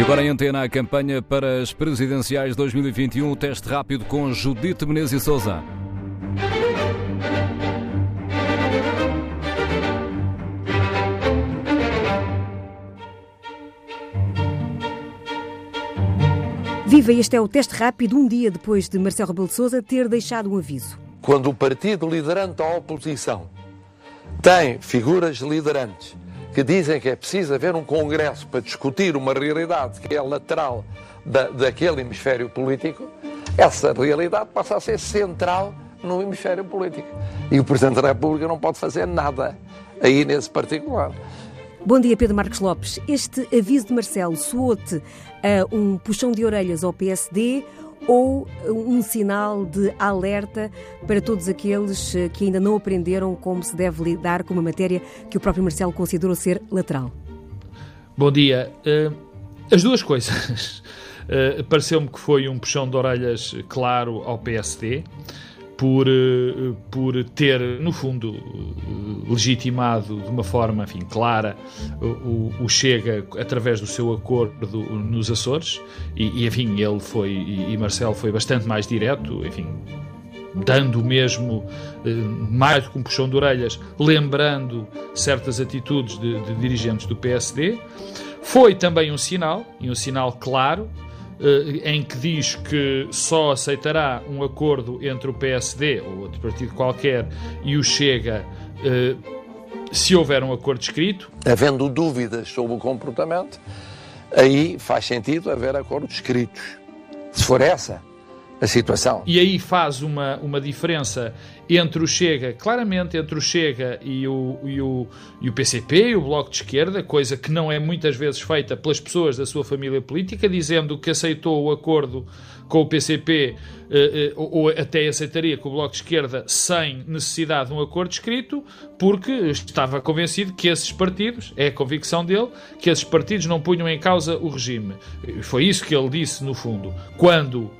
E 0.00 0.02
agora 0.02 0.24
em 0.24 0.30
antena 0.30 0.62
a 0.62 0.68
campanha 0.68 1.20
para 1.20 1.60
as 1.60 1.74
presidenciais 1.74 2.56
2021, 2.56 3.30
o 3.30 3.36
teste 3.36 3.68
rápido 3.68 4.06
com 4.06 4.32
Judite 4.32 4.86
Menezes 4.86 5.20
e 5.20 5.22
Souza. 5.22 5.62
Viva, 16.86 17.12
este 17.12 17.36
é 17.36 17.40
o 17.42 17.46
teste 17.46 17.74
rápido 17.74 18.16
um 18.16 18.26
dia 18.26 18.50
depois 18.50 18.88
de 18.88 18.98
Marcelo 18.98 19.28
Rebelo 19.28 19.48
de 19.48 19.52
Sousa 19.52 19.82
ter 19.82 20.08
deixado 20.08 20.50
um 20.50 20.56
aviso. 20.56 20.98
Quando 21.20 21.50
o 21.50 21.54
partido 21.54 22.08
liderante 22.08 22.54
da 22.54 22.74
oposição 22.74 23.50
tem 24.40 24.80
figuras 24.80 25.36
liderantes 25.40 26.16
que 26.54 26.62
dizem 26.62 27.00
que 27.00 27.08
é 27.08 27.16
preciso 27.16 27.54
haver 27.54 27.74
um 27.74 27.84
congresso 27.84 28.46
para 28.46 28.60
discutir 28.60 29.16
uma 29.16 29.32
realidade 29.32 30.00
que 30.00 30.14
é 30.14 30.20
lateral 30.20 30.84
da, 31.24 31.48
daquele 31.48 32.00
hemisfério 32.00 32.48
político, 32.48 33.08
essa 33.56 33.92
realidade 33.92 34.48
passa 34.52 34.76
a 34.76 34.80
ser 34.80 34.98
central 34.98 35.74
no 36.02 36.22
hemisfério 36.22 36.64
político. 36.64 37.08
E 37.50 37.60
o 37.60 37.64
Presidente 37.64 38.00
da 38.00 38.08
República 38.08 38.48
não 38.48 38.58
pode 38.58 38.78
fazer 38.78 39.06
nada 39.06 39.56
aí 40.00 40.24
nesse 40.24 40.48
particular. 40.48 41.12
Bom 41.84 41.98
dia, 42.00 42.16
Pedro 42.16 42.36
Marcos 42.36 42.60
Lopes. 42.60 42.98
Este 43.08 43.48
aviso 43.56 43.86
de 43.86 43.92
Marcelo 43.94 44.36
soou-te 44.36 45.02
a 45.42 45.74
um 45.74 45.98
puxão 45.98 46.32
de 46.32 46.44
orelhas 46.44 46.84
ao 46.84 46.92
PSD 46.92 47.64
ou 48.06 48.48
um 48.66 49.02
sinal 49.02 49.64
de 49.64 49.92
alerta 49.98 50.70
para 51.06 51.20
todos 51.20 51.48
aqueles 51.48 52.14
eh, 52.14 52.28
que 52.28 52.44
ainda 52.44 52.58
não 52.58 52.76
aprenderam 52.76 53.34
como 53.34 53.62
se 53.62 53.76
deve 53.76 54.02
lidar 54.02 54.42
com 54.42 54.54
uma 54.54 54.62
matéria 54.62 55.00
que 55.30 55.36
o 55.36 55.40
próprio 55.40 55.62
Marcelo 55.62 55.92
considerou 55.92 56.34
ser 56.34 56.60
lateral? 56.70 57.12
Bom 58.16 58.30
dia. 58.30 58.72
Uh, 58.84 59.14
as 59.70 59.82
duas 59.82 60.02
coisas. 60.02 60.82
Uh, 61.28 61.62
Pareceu-me 61.68 62.08
que 62.08 62.18
foi 62.18 62.48
um 62.48 62.58
puxão 62.58 62.88
de 62.88 62.96
orelhas 62.96 63.54
claro 63.68 64.22
ao 64.24 64.38
PSD 64.38 65.04
por, 65.80 66.06
eh, 66.06 66.74
por 66.90 67.24
ter, 67.24 67.58
no 67.80 67.90
fundo, 67.90 68.36
eh, 68.36 69.30
legitimado 69.30 70.20
de 70.20 70.28
uma 70.28 70.44
forma 70.44 70.84
enfim, 70.84 71.00
clara 71.08 71.56
o, 72.02 72.52
o 72.60 72.68
Chega 72.68 73.24
através 73.40 73.80
do 73.80 73.86
seu 73.86 74.12
acordo 74.12 74.78
nos 74.78 75.30
Açores 75.30 75.80
e, 76.14 76.42
e 76.42 76.46
enfim, 76.46 76.78
ele 76.78 77.00
foi, 77.00 77.30
e 77.30 77.74
Marcelo 77.78 78.14
foi 78.14 78.30
bastante 78.30 78.68
mais 78.68 78.86
direto, 78.86 79.42
enfim, 79.46 79.66
dando 80.54 81.02
mesmo 81.02 81.64
eh, 82.04 82.10
mais 82.10 82.84
do 82.84 82.90
que 82.90 82.98
um 82.98 83.02
puxão 83.02 83.26
de 83.26 83.36
orelhas, 83.36 83.80
lembrando 83.98 84.86
certas 85.14 85.60
atitudes 85.60 86.18
de, 86.18 86.42
de 86.42 86.54
dirigentes 86.56 87.06
do 87.06 87.16
PSD. 87.16 87.78
Foi 88.42 88.74
também 88.74 89.10
um 89.10 89.18
sinal, 89.18 89.64
e 89.80 89.90
um 89.90 89.94
sinal 89.94 90.32
claro, 90.32 90.90
em 91.84 92.02
que 92.02 92.16
diz 92.18 92.54
que 92.54 93.08
só 93.10 93.52
aceitará 93.52 94.22
um 94.28 94.42
acordo 94.42 94.98
entre 95.02 95.30
o 95.30 95.34
PSD 95.34 96.00
ou 96.00 96.18
outro 96.18 96.40
partido 96.40 96.74
qualquer 96.74 97.26
e 97.64 97.76
o 97.76 97.82
Chega 97.82 98.44
eh, 98.84 99.16
se 99.90 100.14
houver 100.14 100.42
um 100.44 100.52
acordo 100.52 100.82
escrito. 100.82 101.30
Havendo 101.44 101.88
dúvidas 101.88 102.48
sobre 102.48 102.74
o 102.74 102.78
comportamento, 102.78 103.58
aí 104.36 104.78
faz 104.78 105.06
sentido 105.06 105.50
haver 105.50 105.74
acordos 105.74 106.14
escritos. 106.14 106.62
Se 107.32 107.44
for 107.44 107.60
essa 107.60 108.02
a 108.60 108.66
situação. 108.66 109.22
E 109.26 109.40
aí 109.40 109.58
faz 109.58 110.02
uma, 110.02 110.36
uma 110.38 110.60
diferença 110.60 111.34
entre 111.68 112.02
o 112.02 112.06
Chega, 112.06 112.52
claramente 112.52 113.16
entre 113.16 113.38
o 113.38 113.40
Chega 113.40 113.98
e 114.02 114.26
o, 114.26 114.58
e, 114.64 114.80
o, 114.80 115.06
e 115.40 115.48
o 115.48 115.52
PCP 115.52 116.10
e 116.10 116.16
o 116.16 116.20
Bloco 116.20 116.50
de 116.50 116.56
Esquerda, 116.56 117.02
coisa 117.02 117.36
que 117.36 117.50
não 117.50 117.70
é 117.72 117.78
muitas 117.78 118.16
vezes 118.16 118.40
feita 118.40 118.76
pelas 118.76 119.00
pessoas 119.00 119.36
da 119.36 119.46
sua 119.46 119.64
família 119.64 120.02
política, 120.02 120.48
dizendo 120.48 120.98
que 120.98 121.10
aceitou 121.10 121.64
o 121.64 121.70
acordo 121.70 122.26
com 122.68 122.82
o 122.82 122.86
PCP 122.86 123.56
eh, 123.90 124.30
eh, 124.30 124.32
ou 124.36 124.68
até 124.68 125.08
aceitaria 125.08 125.56
com 125.56 125.68
o 125.68 125.72
Bloco 125.72 125.90
de 125.90 125.96
Esquerda 125.96 126.44
sem 126.46 127.02
necessidade 127.06 127.70
de 127.70 127.74
um 127.74 127.80
acordo 127.80 128.12
escrito, 128.12 128.64
porque 128.98 129.32
estava 129.32 130.00
convencido 130.00 130.52
que 130.52 130.68
esses 130.68 130.92
partidos, 130.92 131.52
é 131.56 131.68
a 131.68 131.72
convicção 131.72 132.24
dele, 132.24 132.48
que 132.78 132.90
esses 132.90 133.04
partidos 133.04 133.46
não 133.46 133.60
punham 133.60 133.88
em 133.88 133.98
causa 133.98 134.36
o 134.36 134.48
regime. 134.48 134.94
Foi 135.42 135.64
isso 135.64 135.84
que 135.84 135.94
ele 135.94 136.08
disse, 136.08 136.44
no 136.44 136.54
fundo, 136.54 136.94
quando 137.16 137.70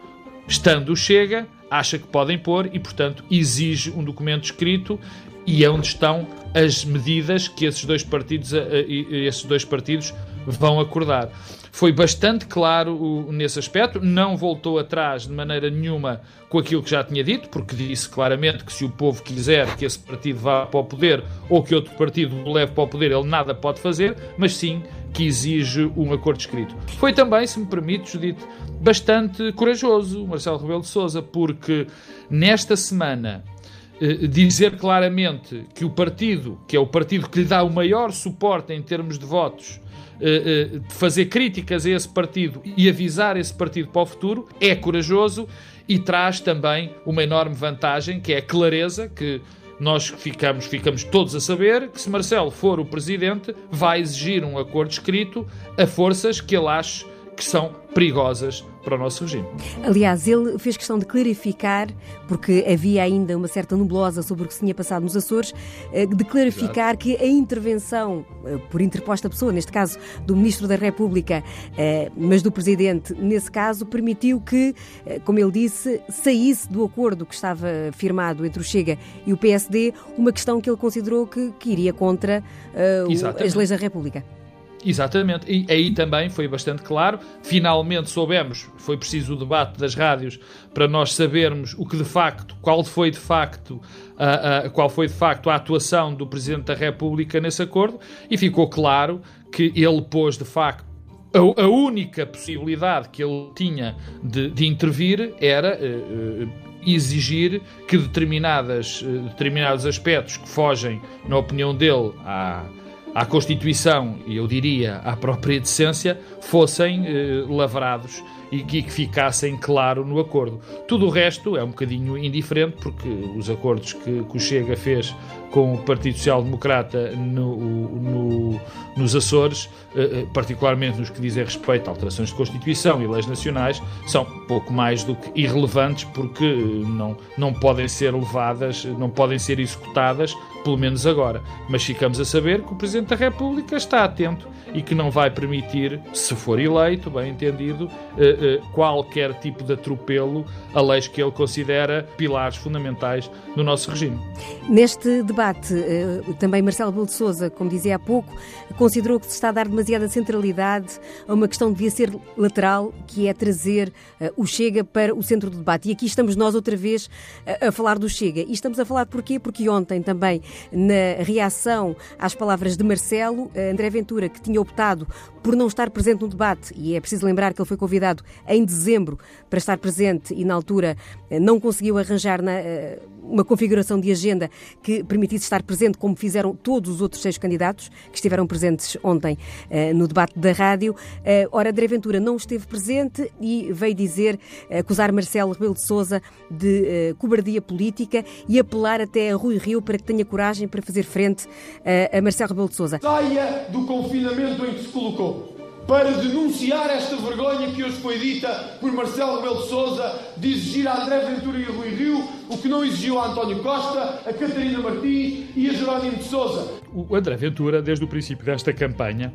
Estando 0.47 0.97
Chega, 0.97 1.47
acha 1.71 1.99
que 1.99 2.07
podem 2.07 2.39
pôr 2.39 2.69
e, 2.73 2.79
portanto, 2.79 3.25
exige 3.31 3.91
um 3.91 4.03
documento 4.03 4.45
escrito 4.45 4.99
e 5.47 5.65
é 5.65 5.71
onde 5.71 5.87
estão 5.87 6.27
as 6.55 6.85
medidas 6.85 7.49
que 7.49 7.65
esses 7.65 7.85
dois 7.85 8.03
partidos, 8.03 8.53
eh, 8.53 8.61
eh, 8.89 9.27
esses 9.27 9.45
dois 9.45 9.65
partidos 9.65 10.13
vão 10.47 10.81
acordar. 10.81 11.31
Foi 11.73 11.93
bastante 11.93 12.47
claro 12.47 13.29
nesse 13.31 13.59
aspecto, 13.59 14.01
não 14.01 14.37
voltou 14.37 14.79
atrás 14.79 15.27
de 15.27 15.33
maneira 15.33 15.71
nenhuma 15.71 16.21
com 16.49 16.59
aquilo 16.59 16.83
que 16.83 16.91
já 16.91 17.05
tinha 17.05 17.23
dito, 17.23 17.49
porque 17.49 17.77
disse 17.77 18.09
claramente 18.09 18.65
que 18.65 18.73
se 18.73 18.85
o 18.85 18.91
povo 18.91 19.23
quiser 19.23 19.77
que 19.77 19.85
esse 19.85 19.99
partido 19.99 20.41
vá 20.41 20.67
para 20.67 20.81
o 20.81 20.85
poder 20.85 21.23
ou 21.49 21.63
que 21.63 21.75
outro 21.75 21.95
partido 21.95 22.37
o 22.45 22.53
leve 22.53 22.73
para 22.73 22.85
o 22.85 22.89
poder, 22.89 23.13
ele 23.13 23.25
nada 23.25 23.55
pode 23.55 23.81
fazer, 23.81 24.17
mas 24.37 24.55
sim 24.55 24.83
que 25.13 25.25
exige 25.25 25.91
um 25.97 26.13
acordo 26.13 26.41
escrito. 26.41 26.75
Foi 26.99 27.13
também, 27.13 27.47
se 27.47 27.59
me 27.59 27.67
permite, 27.67 28.13
Judite, 28.13 28.45
bastante 28.81 29.53
corajoso, 29.53 30.27
Marcelo 30.27 30.59
Rebelo 30.59 30.81
de 30.81 30.87
Sousa, 30.87 31.21
porque 31.23 31.87
nesta 32.31 32.77
semana 32.77 33.45
eh, 34.01 34.27
dizer 34.27 34.77
claramente 34.77 35.67
que 35.75 35.85
o 35.85 35.91
partido, 35.91 36.59
que 36.67 36.77
é 36.77 36.81
o 36.81 36.87
partido 36.87 37.29
que 37.29 37.41
lhe 37.41 37.45
dá 37.45 37.63
o 37.63 37.71
maior 37.71 38.13
suporte 38.13 38.73
em 38.73 38.81
termos 38.81 39.19
de 39.19 39.27
votos, 39.27 39.81
eh, 40.23 40.71
eh, 40.75 40.81
fazer 40.89 41.27
críticas 41.27 41.85
a 41.85 41.91
esse 41.91 42.09
partido 42.09 42.63
e 42.65 42.89
avisar 42.89 43.37
esse 43.37 43.53
partido 43.53 43.89
para 43.89 44.03
o 44.03 44.07
futuro, 44.07 44.49
é 44.61 44.75
corajoso 44.75 45.47
e 45.89 45.99
traz 45.99 46.41
também 46.41 46.95
uma 47.05 47.23
enorme 47.23 47.55
vantagem, 47.55 48.21
que 48.21 48.33
é 48.33 48.39
a 48.39 48.43
clareza 48.43 49.09
que 49.09 49.41
nós 49.81 50.09
ficamos, 50.09 50.67
ficamos 50.67 51.03
todos 51.03 51.35
a 51.35 51.41
saber 51.41 51.89
que 51.89 52.01
se 52.01 52.11
Marcelo 52.11 52.51
for 52.51 52.79
o 52.79 52.85
presidente, 52.85 53.55
vai 53.71 54.01
exigir 54.01 54.45
um 54.45 54.59
acordo 54.59 54.91
escrito 54.91 55.47
a 55.77 55.87
forças 55.87 56.41
que 56.41 56.55
ele 56.55 56.69
ache 56.69 57.07
que 57.37 57.45
são 57.45 57.75
perigosas 57.95 58.65
para 58.85 58.95
o 58.95 58.99
nosso 58.99 59.25
regime. 59.25 59.47
Aliás, 59.85 60.27
ele 60.27 60.59
fez 60.59 60.77
questão 60.77 60.99
de 60.99 61.05
clarificar, 61.05 61.89
porque 62.29 62.65
havia 62.71 63.03
ainda 63.03 63.37
uma 63.37 63.49
certa 63.49 63.77
nublosa 63.77 64.23
sobre 64.23 64.45
o 64.45 64.47
que 64.47 64.55
se 64.55 64.61
tinha 64.61 64.75
passado 64.75 65.03
nos 65.03 65.17
Açores, 65.17 65.53
eh, 65.93 66.07
de 66.07 66.25
clarificar 66.25 66.91
Exato. 66.91 66.99
que 66.99 67.17
a 67.17 67.27
intervenção 67.27 68.25
eh, 68.45 68.59
por 68.71 68.81
interposta 68.81 69.29
pessoa, 69.29 69.53
neste 69.53 69.73
caso 69.73 69.99
do 70.25 70.35
Ministro 70.35 70.67
da 70.67 70.77
República, 70.77 71.43
eh, 71.77 72.11
mas 72.17 72.43
do 72.43 72.51
Presidente, 72.51 73.13
nesse 73.15 73.51
caso, 73.51 73.85
permitiu 73.85 74.41
que, 74.41 74.75
como 75.25 75.39
ele 75.39 75.51
disse, 75.51 76.01
saísse 76.09 76.71
do 76.71 76.85
acordo 76.85 77.27
que 77.27 77.35
estava 77.35 77.69
firmado 77.93 78.47
entre 78.47 78.61
o 78.61 78.65
Chega 78.65 78.97
e 79.27 79.33
o 79.33 79.37
PSD, 79.37 79.93
uma 80.17 80.33
questão 80.33 80.61
que 80.61 80.71
ele 80.71 80.77
considerou 80.77 81.27
que, 81.27 81.53
que 81.59 81.71
iria 81.71 81.93
contra 81.93 82.43
uh, 82.75 83.45
as 83.45 83.55
leis 83.55 83.71
da 83.71 83.77
República. 83.77 84.25
Exatamente, 84.85 85.45
e 85.47 85.67
aí 85.71 85.91
também 85.91 86.31
foi 86.31 86.49
bastante 86.49 86.83
claro. 86.83 87.19
Finalmente 87.43 88.09
soubemos, 88.09 88.67
foi 88.79 88.97
preciso 88.97 89.35
o 89.35 89.37
debate 89.37 89.79
das 89.79 89.95
rádios 89.95 90.39
para 90.73 90.89
nós 90.89 91.13
sabermos 91.13 91.75
o 91.77 91.85
que 91.85 91.97
de 91.97 92.05
facto, 92.05 92.57
qual 92.63 92.83
foi 92.83 93.11
de 93.11 93.19
facto, 93.19 93.81
a, 94.17 94.59
a, 94.59 94.71
qual 94.71 94.89
foi 94.89 95.07
de 95.07 95.13
facto 95.13 95.51
a 95.51 95.57
atuação 95.57 96.15
do 96.15 96.27
Presidente 96.27 96.65
da 96.65 96.75
República 96.75 97.39
nesse 97.41 97.63
acordo, 97.63 98.01
e 98.31 98.39
ficou 98.39 98.69
claro 98.69 99.21
que 99.53 99.73
ele 99.77 100.03
pôs 100.03 100.39
de 100.39 100.45
facto 100.45 100.91
a, 101.33 101.67
única 101.67 102.27
possibilidade 102.27 103.09
que 103.11 103.23
ele 103.23 103.51
tinha 103.55 103.97
de, 104.23 104.51
de 104.51 104.67
intervir 104.67 105.33
era 105.41 105.79
uh, 105.79 106.51
exigir 106.85 107.61
que 107.87 107.97
determinadas, 107.97 109.03
uh, 109.03 109.29
determinados 109.29 109.87
aspectos 109.87 110.39
que 110.39 110.49
fogem, 110.49 111.01
na 111.29 111.39
opinião 111.39 111.75
dele, 111.75 112.13
à 112.25 112.65
à 113.15 113.25
Constituição 113.25 114.19
e 114.27 114.37
eu 114.37 114.47
diria 114.47 114.97
à 114.99 115.17
própria 115.17 115.59
decência 115.61 116.19
fossem 116.41 117.05
eh, 117.07 117.45
lavrados 117.49 118.23
e 118.51 118.63
que, 118.63 118.83
que 118.83 118.91
ficassem 118.91 119.57
claro 119.57 120.05
no 120.05 120.19
acordo. 120.19 120.61
Tudo 120.89 121.07
o 121.07 121.11
resto 121.11 121.57
é 121.57 121.63
um 121.63 121.69
bocadinho 121.69 122.19
indiferente 122.19 122.77
porque 122.81 123.09
os 123.37 123.49
acordos 123.49 123.93
que, 123.93 124.25
que 124.25 124.37
o 124.37 124.41
Chega 124.41 124.77
fez 124.77 125.15
com 125.51 125.75
o 125.75 125.79
Partido 125.79 126.17
Social 126.17 126.43
Democrata 126.43 127.11
no, 127.13 127.57
no, 127.57 128.61
nos 128.97 129.17
Açores, 129.17 129.69
eh, 129.95 130.21
eh, 130.21 130.27
particularmente 130.33 130.99
nos 130.99 131.11
que 131.11 131.21
dizem 131.21 131.45
respeito 131.45 131.89
a 131.89 131.91
alterações 131.91 132.29
de 132.29 132.35
Constituição 132.35 133.03
e 133.03 133.07
leis 133.07 133.27
nacionais, 133.27 133.83
são 134.07 134.25
pouco 134.47 134.73
mais 134.73 135.03
do 135.03 135.15
que 135.17 135.41
irrelevantes 135.41 136.05
porque 136.05 136.45
eh, 136.45 136.87
não, 136.87 137.17
não 137.37 137.53
podem 137.53 137.89
ser 137.89 138.15
levadas, 138.15 138.85
não 138.85 139.11
podem 139.11 139.39
ser 139.39 139.59
executadas, 139.59 140.35
pelo 140.63 140.77
menos 140.77 141.07
agora. 141.07 141.43
Mas 141.69 141.83
ficamos 141.83 142.21
a 142.21 142.25
saber 142.25 142.63
que 142.63 142.73
o 142.73 142.77
Presidente 142.77 143.09
da 143.09 143.17
República 143.17 143.77
está 143.77 144.05
atento 144.05 144.49
e 144.73 144.83
que 144.83 144.95
não 144.95 145.11
vai 145.11 145.31
permitir, 145.31 146.01
se 146.13 146.37
for 146.37 146.61
eleito, 146.61 147.11
bem 147.11 147.31
entendido, 147.31 147.91
qualquer 148.73 149.35
tipo 149.41 149.65
de 149.65 149.73
atropelo 149.73 150.45
a 150.73 150.81
leis 150.81 151.09
que 151.09 151.21
ele 151.21 151.33
considera 151.33 152.07
pilares 152.17 152.57
fundamentais 152.57 153.29
do 153.57 153.65
nosso 153.65 153.91
regime. 153.91 154.21
Neste 154.69 155.25
debate, 155.25 155.40
também 156.39 156.63
Marcelo 156.63 156.93
Belo 156.93 157.07
de 157.07 157.13
Souza, 157.13 157.51
como 157.51 157.69
dizia 157.69 157.97
há 157.97 157.99
pouco, 157.99 158.35
considerou 158.77 159.19
que 159.19 159.27
se 159.27 159.33
está 159.33 159.51
a 159.51 159.53
dar 159.53 159.69
demasiada 159.69 160.09
centralidade 160.09 161.01
a 161.27 161.35
uma 161.35 161.49
questão 161.49 161.69
que 161.69 161.75
devia 161.75 161.91
ser 161.91 162.17
lateral, 162.37 162.93
que 163.07 163.27
é 163.27 163.35
trazer 163.35 163.93
o 164.37 164.47
Chega 164.47 164.85
para 164.85 165.15
o 165.15 165.23
centro 165.23 165.51
do 165.51 165.59
debate. 165.59 165.89
E 165.89 165.93
aqui 165.93 166.07
estamos 166.07 166.37
nós 166.37 166.55
outra 166.55 166.77
vez 166.77 167.09
a 167.61 167.73
falar 167.73 167.99
do 167.99 168.09
Chega. 168.09 168.41
E 168.41 168.53
estamos 168.53 168.79
a 168.79 168.85
falar 168.85 169.07
porquê? 169.07 169.39
Porque 169.39 169.69
ontem 169.69 170.03
também, 170.03 170.43
na 170.73 171.23
reação 171.23 171.97
às 172.19 172.35
palavras 172.35 172.77
de 172.77 172.85
Marcelo, 172.85 173.51
André 173.71 173.91
Ventura, 173.91 174.29
que 174.29 174.41
tinha 174.41 174.61
optado 174.61 175.07
por 175.43 175.57
não 175.57 175.67
estar 175.67 175.91
presente 175.91 176.21
no 176.23 176.29
debate, 176.29 176.75
e 176.77 176.95
é 176.95 177.01
preciso 177.01 177.25
lembrar 177.25 177.55
que 177.55 177.61
ele 177.61 177.69
foi 177.69 177.77
convidado 177.77 178.23
em 178.47 178.65
dezembro 178.65 179.19
para 179.49 179.59
estar 179.59 179.79
presente 179.79 180.35
e 180.35 180.45
na 180.45 180.55
altura 180.55 180.97
não 181.41 181.59
conseguiu 181.59 181.99
arranjar 181.99 182.43
na, 182.43 182.53
uma 183.23 183.45
configuração 183.45 184.01
de 184.01 184.11
agenda 184.11 184.51
que 184.83 185.05
permitisse 185.05 185.45
estar 185.45 185.63
presente, 185.63 185.97
como 185.97 186.17
fizeram 186.17 186.55
todos 186.55 186.91
os 186.91 187.01
outros 187.01 187.23
seis 187.23 187.39
candidatos 187.39 187.89
que 188.11 188.17
estiveram 188.17 188.47
presentes 188.47 188.97
ontem 189.03 189.39
no 189.95 190.09
debate 190.09 190.39
da 190.39 190.53
rádio. 190.53 190.95
Ora, 191.53 191.71
André 191.71 191.87
Ventura 191.87 192.19
não 192.19 192.37
esteve 192.37 192.67
presente 192.67 193.31
e 193.41 193.73
veio 193.73 193.95
dizer, 193.95 194.39
acusar 194.71 195.13
Marcelo 195.13 195.53
Rebelo 195.53 195.75
de 195.75 195.87
Sousa 195.87 196.21
de 196.51 197.15
cobardia 197.19 197.63
política 197.63 198.25
e 198.49 198.59
apelar 198.59 199.01
até 199.01 199.31
a 199.31 199.37
Rui 199.37 199.59
Rio 199.59 199.81
para 199.81 199.97
que 199.97 200.05
tenha 200.05 200.25
coragem 200.25 200.67
para 200.67 200.83
fazer 200.83 201.05
frente 201.05 201.47
a 202.13 202.21
Marcelo 202.21 202.51
Rebelo 202.51 202.69
de 202.69 202.77
Sousa. 202.77 202.99
Saia 203.01 203.67
do 203.71 203.87
confinamento 203.87 204.65
em 204.65 204.75
que 204.75 204.83
se 204.83 204.89
colocou 204.89 205.30
para 205.91 206.13
denunciar 206.13 206.89
esta 206.89 207.17
vergonha 207.17 207.73
que 207.73 207.83
hoje 207.83 207.97
foi 207.97 208.17
dita 208.17 208.49
por 208.81 208.93
Marcelo 208.93 209.39
Rebelo 209.39 209.63
de 209.63 209.69
Sousa 209.69 210.21
de 210.37 210.53
exigir 210.53 210.87
a 210.87 211.03
André 211.03 211.19
Ventura 211.19 211.59
e 211.59 211.65
a 211.65 211.69
Rui 211.69 211.89
Rio 211.89 212.29
o 212.49 212.57
que 212.57 212.69
não 212.69 212.85
exigiu 212.85 213.19
a 213.19 213.27
António 213.27 213.61
Costa, 213.61 214.21
a 214.25 214.33
Catarina 214.33 214.79
Martins 214.79 215.49
e 215.57 215.69
a 215.69 215.73
Jerónimo 215.73 216.17
de 216.17 216.23
Sousa. 216.23 216.81
O 216.95 217.17
André 217.17 217.37
Ventura, 217.37 217.83
desde 217.83 218.05
o 218.05 218.09
princípio 218.09 218.47
desta 218.47 218.73
campanha, 218.73 219.35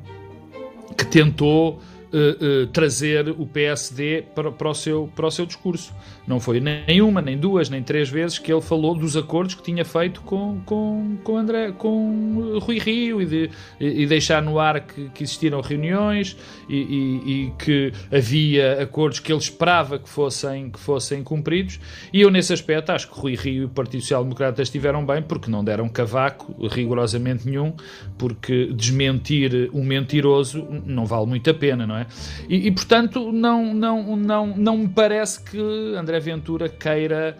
que 0.97 1.05
tentou 1.05 1.81
Uh, 2.13 2.63
uh, 2.63 2.67
trazer 2.67 3.27
o 3.27 3.45
PSD 3.45 4.21
para, 4.33 4.49
para, 4.49 4.69
o 4.69 4.73
seu, 4.73 5.11
para 5.13 5.27
o 5.27 5.31
seu 5.31 5.45
discurso. 5.45 5.91
Não 6.27 6.39
foi 6.39 6.59
nem 6.59 7.01
uma, 7.01 7.21
nem 7.21 7.37
duas, 7.37 7.69
nem 7.69 7.83
três 7.83 8.09
vezes 8.09 8.39
que 8.39 8.51
ele 8.51 8.61
falou 8.61 8.95
dos 8.95 9.15
acordos 9.15 9.53
que 9.53 9.61
tinha 9.61 9.85
feito 9.85 10.21
com, 10.21 10.59
com, 10.65 11.17
com, 11.23 11.37
André, 11.37 11.71
com 11.71 12.57
Rui 12.59 12.79
Rio 12.79 13.21
e, 13.21 13.25
de, 13.25 13.49
e 13.79 14.05
deixar 14.07 14.41
no 14.41 14.59
ar 14.59 14.81
que, 14.81 15.09
que 15.09 15.23
existiram 15.23 15.61
reuniões 15.61 16.35
e, 16.67 16.75
e, 16.75 17.31
e, 17.31 17.51
que 17.59 17.93
havia 18.11 18.81
acordos 18.81 19.19
que 19.19 19.31
ele 19.31 19.39
esperava 19.39 19.99
que 19.99 20.09
fossem, 20.09 20.71
que 20.71 20.79
fossem 20.79 21.23
cumpridos. 21.23 21.79
E 22.11 22.21
eu, 22.21 22.31
nesse 22.31 22.53
aspecto, 22.53 22.91
acho 22.91 23.09
que 23.11 23.19
Rui 23.19 23.35
Rio 23.35 23.61
e 23.61 23.65
o 23.65 23.69
Partido 23.69 24.01
Social 24.01 24.23
Democrata 24.23 24.61
estiveram 24.61 25.05
bem 25.05 25.21
porque 25.21 25.49
não 25.49 25.63
deram 25.63 25.87
cavaco 25.87 26.55
rigorosamente 26.67 27.47
nenhum, 27.47 27.73
porque 28.17 28.71
desmentir 28.73 29.69
um 29.73 29.83
mentiroso 29.83 30.67
não 30.85 31.05
vale 31.05 31.27
muito 31.27 31.49
a 31.49 31.53
pena, 31.53 31.85
não 31.85 31.97
é? 31.97 32.07
E, 32.49 32.67
e, 32.67 32.71
portanto, 32.71 33.31
não, 33.31 33.73
não, 33.73 34.15
não, 34.15 34.47
não 34.47 34.77
me 34.77 34.87
parece 34.87 35.43
que 35.43 35.57
André 35.95 36.14
Ventura 36.19 36.67
queira 36.69 37.37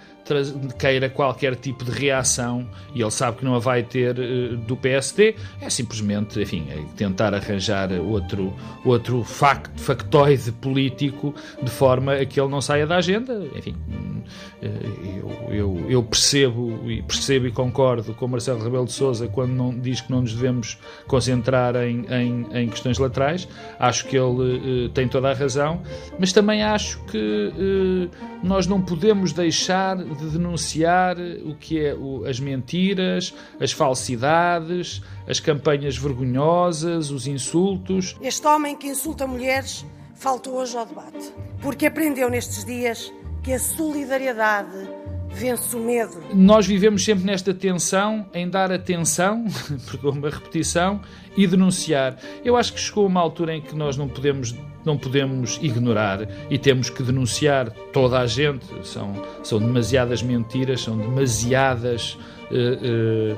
queira 0.78 1.10
qualquer 1.10 1.56
tipo 1.56 1.86
de 1.86 1.92
reação 1.92 2.68
e 2.94 3.02
ele 3.02 3.12
sabe 3.12 3.38
que 3.38 3.46
não 3.46 3.56
a 3.56 3.60
vai 3.60 3.84
ter 3.84 4.18
uh, 4.18 4.58
do 4.58 4.76
PSD, 4.76 5.36
é 5.62 5.70
simplesmente, 5.70 6.42
enfim, 6.42 6.66
é 6.70 6.84
tentar 6.96 7.34
arranjar 7.34 7.92
outro, 7.94 8.54
outro 8.84 9.24
fact, 9.24 9.80
factoide 9.80 10.52
político 10.52 11.34
de 11.62 11.70
forma 11.70 12.14
a 12.14 12.26
que 12.26 12.40
ele 12.40 12.50
não 12.50 12.62
saia 12.62 12.88
da 12.88 12.98
agenda. 12.98 13.46
Enfim, 13.56 13.76
uh, 13.92 15.14
eu, 15.14 15.54
eu, 15.54 15.86
eu, 15.90 16.04
percebo 16.04 16.90
e 16.90 17.02
percebo 17.04 17.48
e 17.48 17.52
concordo 17.52 18.14
com 18.14 18.28
Marcelo 18.28 18.64
Rebelo 18.64 18.86
de 18.86 18.94
Sousa 18.94 19.28
quando 19.28 19.52
não, 19.52 19.78
diz 19.78 20.02
que 20.02 20.12
não 20.12 20.22
nos 20.22 20.34
devemos 20.34 20.78
concentrar 21.08 21.76
em, 21.76 22.06
em, 22.10 22.48
em 22.54 22.70
questões 22.70 22.98
laterais. 22.98 23.48
Acho 23.80 24.06
que 24.06 24.18
ele 24.18 24.86
uh, 24.86 24.90
tem 24.90 25.08
toda 25.08 25.30
a 25.30 25.34
razão, 25.34 25.82
mas 26.18 26.34
também 26.34 26.64
acho 26.64 27.04
que 27.06 28.10
nós 28.42 28.68
não 28.68 28.82
podemos 28.82 29.34
deixar 29.34 29.98
de 30.16 30.30
denunciar 30.30 31.18
o 31.46 31.56
que 31.56 31.80
é 31.80 31.94
o, 31.94 32.26
as 32.26 32.40
mentiras, 32.40 33.34
as 33.60 33.72
falsidades, 33.72 35.02
as 35.28 35.40
campanhas 35.40 35.98
vergonhosas, 35.98 37.12
os 37.12 37.28
insultos. 37.28 38.16
Este 38.22 38.48
homem 38.48 38.76
que 38.76 38.88
insulta 38.88 39.28
mulheres 39.28 39.86
faltou 40.16 40.56
hoje 40.56 40.78
ao 40.78 40.86
debate, 40.86 41.34
porque 41.62 41.86
aprendeu 41.86 42.30
nestes 42.30 42.64
dias 42.66 43.12
que 43.44 43.54
a 43.54 43.60
solidariedade 43.60 44.90
vence 45.30 45.76
o 45.76 45.80
medo. 45.80 46.24
Nós 46.34 46.66
vivemos 46.66 47.04
sempre 47.04 47.26
nesta 47.26 47.54
tensão 47.54 48.26
em 48.34 48.50
dar 48.50 48.72
atenção, 48.72 49.46
perdoa-me 49.92 50.28
a 50.28 50.30
repetição, 50.30 51.02
e 51.36 51.46
denunciar. 51.46 52.18
Eu 52.44 52.56
acho 52.56 52.74
que 52.74 52.80
chegou 52.80 53.06
uma 53.06 53.20
altura 53.20 53.54
em 53.54 53.62
que 53.62 53.76
nós 53.76 53.98
não 53.98 54.08
podemos 54.08 54.56
não 54.86 54.98
podemos 54.98 55.60
ignorar 55.62 56.28
e 56.50 56.58
temos 56.58 56.90
que 56.90 57.02
denunciar 57.04 57.70
toda 57.92 58.20
a 58.20 58.28
gente. 58.28 58.66
São, 58.84 59.14
são 59.44 59.60
demasiadas 59.60 60.22
mentiras, 60.22 60.82
são 60.82 60.98
demasiadas 60.98 62.18
uh, 62.52 63.34
uh, 63.34 63.38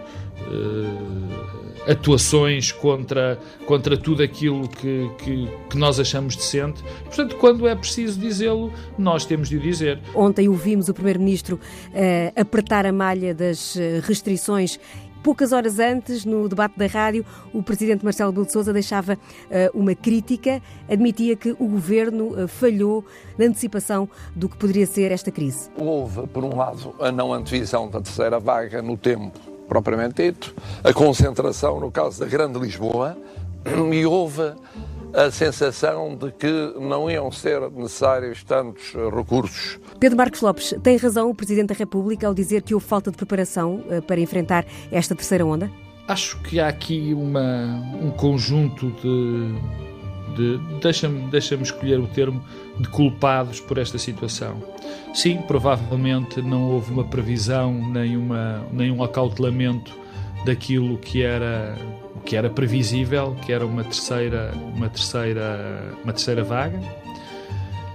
uh, 0.54 1.92
atuações 1.92 2.72
contra, 2.72 3.40
contra 3.66 3.96
tudo 3.96 4.22
aquilo 4.22 4.68
que, 4.68 5.10
que, 5.20 5.48
que, 5.70 5.78
nós 5.78 6.00
achamos 6.00 6.36
decente. 6.36 6.84
Portanto, 7.06 7.36
quando 7.38 7.68
é 7.68 7.74
preciso 7.76 8.20
dizê-lo, 8.20 8.74
nós 8.98 9.26
temos 9.26 9.48
de 9.48 9.56
o 9.56 9.60
dizer. 9.60 10.00
Ontem 10.14 10.50
ouvimos 10.50 10.90
o 10.90 10.94
Primeiro-Ministro 10.94 11.60
apertar 12.36 12.86
a 12.86 12.92
malha 12.92 13.34
das 13.34 13.78
restrições 14.04 14.78
Poucas 15.28 15.52
horas 15.52 15.78
antes, 15.78 16.24
no 16.24 16.48
debate 16.48 16.80
da 16.80 16.88
rádio, 16.88 17.26
o 17.54 17.62
presidente 17.62 18.02
Marcelo 18.02 18.30
Rebelo 18.30 18.46
de 18.46 18.54
Sousa 18.54 18.72
deixava 18.72 19.16
uh, 19.16 19.78
uma 19.78 19.94
crítica, 19.94 20.62
admitia 20.90 21.36
que 21.36 21.52
o 21.52 21.68
governo 21.68 22.46
uh, 22.46 22.48
falhou 22.48 23.04
na 23.38 23.44
antecipação 23.44 24.08
do 24.34 24.48
que 24.48 24.56
poderia 24.56 24.86
ser 24.86 25.12
esta 25.12 25.30
crise. 25.30 25.70
Houve, 25.76 26.26
por 26.28 26.46
um 26.46 26.56
lado, 26.56 26.96
a 26.98 27.12
não 27.12 27.34
antevisão 27.34 27.90
da 27.90 28.00
terceira 28.00 28.40
vaga 28.40 28.82
no 28.82 28.96
tempo 28.96 29.38
propriamente 29.68 30.24
dito, 30.24 30.56
a 30.82 30.94
concentração 30.94 31.78
no 31.78 31.92
caso 31.92 32.22
da 32.22 32.26
Grande 32.26 32.58
Lisboa, 32.58 33.18
e 33.92 34.06
houve 34.06 34.54
a 35.14 35.32
sensação 35.32 36.16
de 36.16 36.32
que 36.32 36.74
não 36.80 37.10
iam 37.10 37.32
ser 37.32 37.70
necessários 37.72 38.44
tantos 38.44 38.94
recursos. 39.16 39.80
Pedro 40.00 40.18
Marcos 40.18 40.42
Lopes, 40.42 40.74
tem 40.84 40.98
razão 40.98 41.30
o 41.30 41.36
Presidente 41.36 41.70
da 41.70 41.76
República 41.76 42.28
ao 42.28 42.34
dizer 42.34 42.62
que 42.62 42.74
houve 42.74 42.86
falta 42.86 43.12
de 43.12 43.18
preparação 43.18 43.84
eh, 43.90 44.02
para 44.02 44.20
enfrentar 44.20 44.66
esta 44.92 45.16
terceira 45.16 45.46
onda? 45.46 45.72
Acho 46.08 46.40
que 46.42 46.60
há 46.60 46.68
aqui 46.68 47.14
uma, 47.14 47.84
um 48.02 48.12
conjunto 48.12 48.92
de. 49.02 49.56
de 50.36 50.80
deixa-me 50.82 51.30
deixa 51.30 51.56
escolher 51.56 52.00
o 52.00 52.08
termo 52.08 52.42
de 52.80 52.88
culpados 52.90 53.60
por 53.60 53.78
esta 53.78 53.98
situação. 53.98 54.62
Sim, 55.14 55.42
provavelmente 55.48 56.42
não 56.42 56.72
houve 56.72 56.92
uma 56.92 57.04
previsão, 57.04 57.74
nem, 57.92 58.16
uma, 58.16 58.66
nem 58.72 58.92
um 58.92 59.04
acautelamento 59.04 59.92
daquilo 60.46 60.98
que 60.98 61.24
era 61.24 61.76
que 62.28 62.36
era 62.36 62.50
previsível, 62.50 63.38
que 63.46 63.54
era 63.54 63.66
uma 63.66 63.86
terceira, 63.86 64.52
uma 64.76 64.90
terceira, 64.90 65.94
uma 66.04 66.12
terceira 66.12 66.44
vaga. 66.44 66.78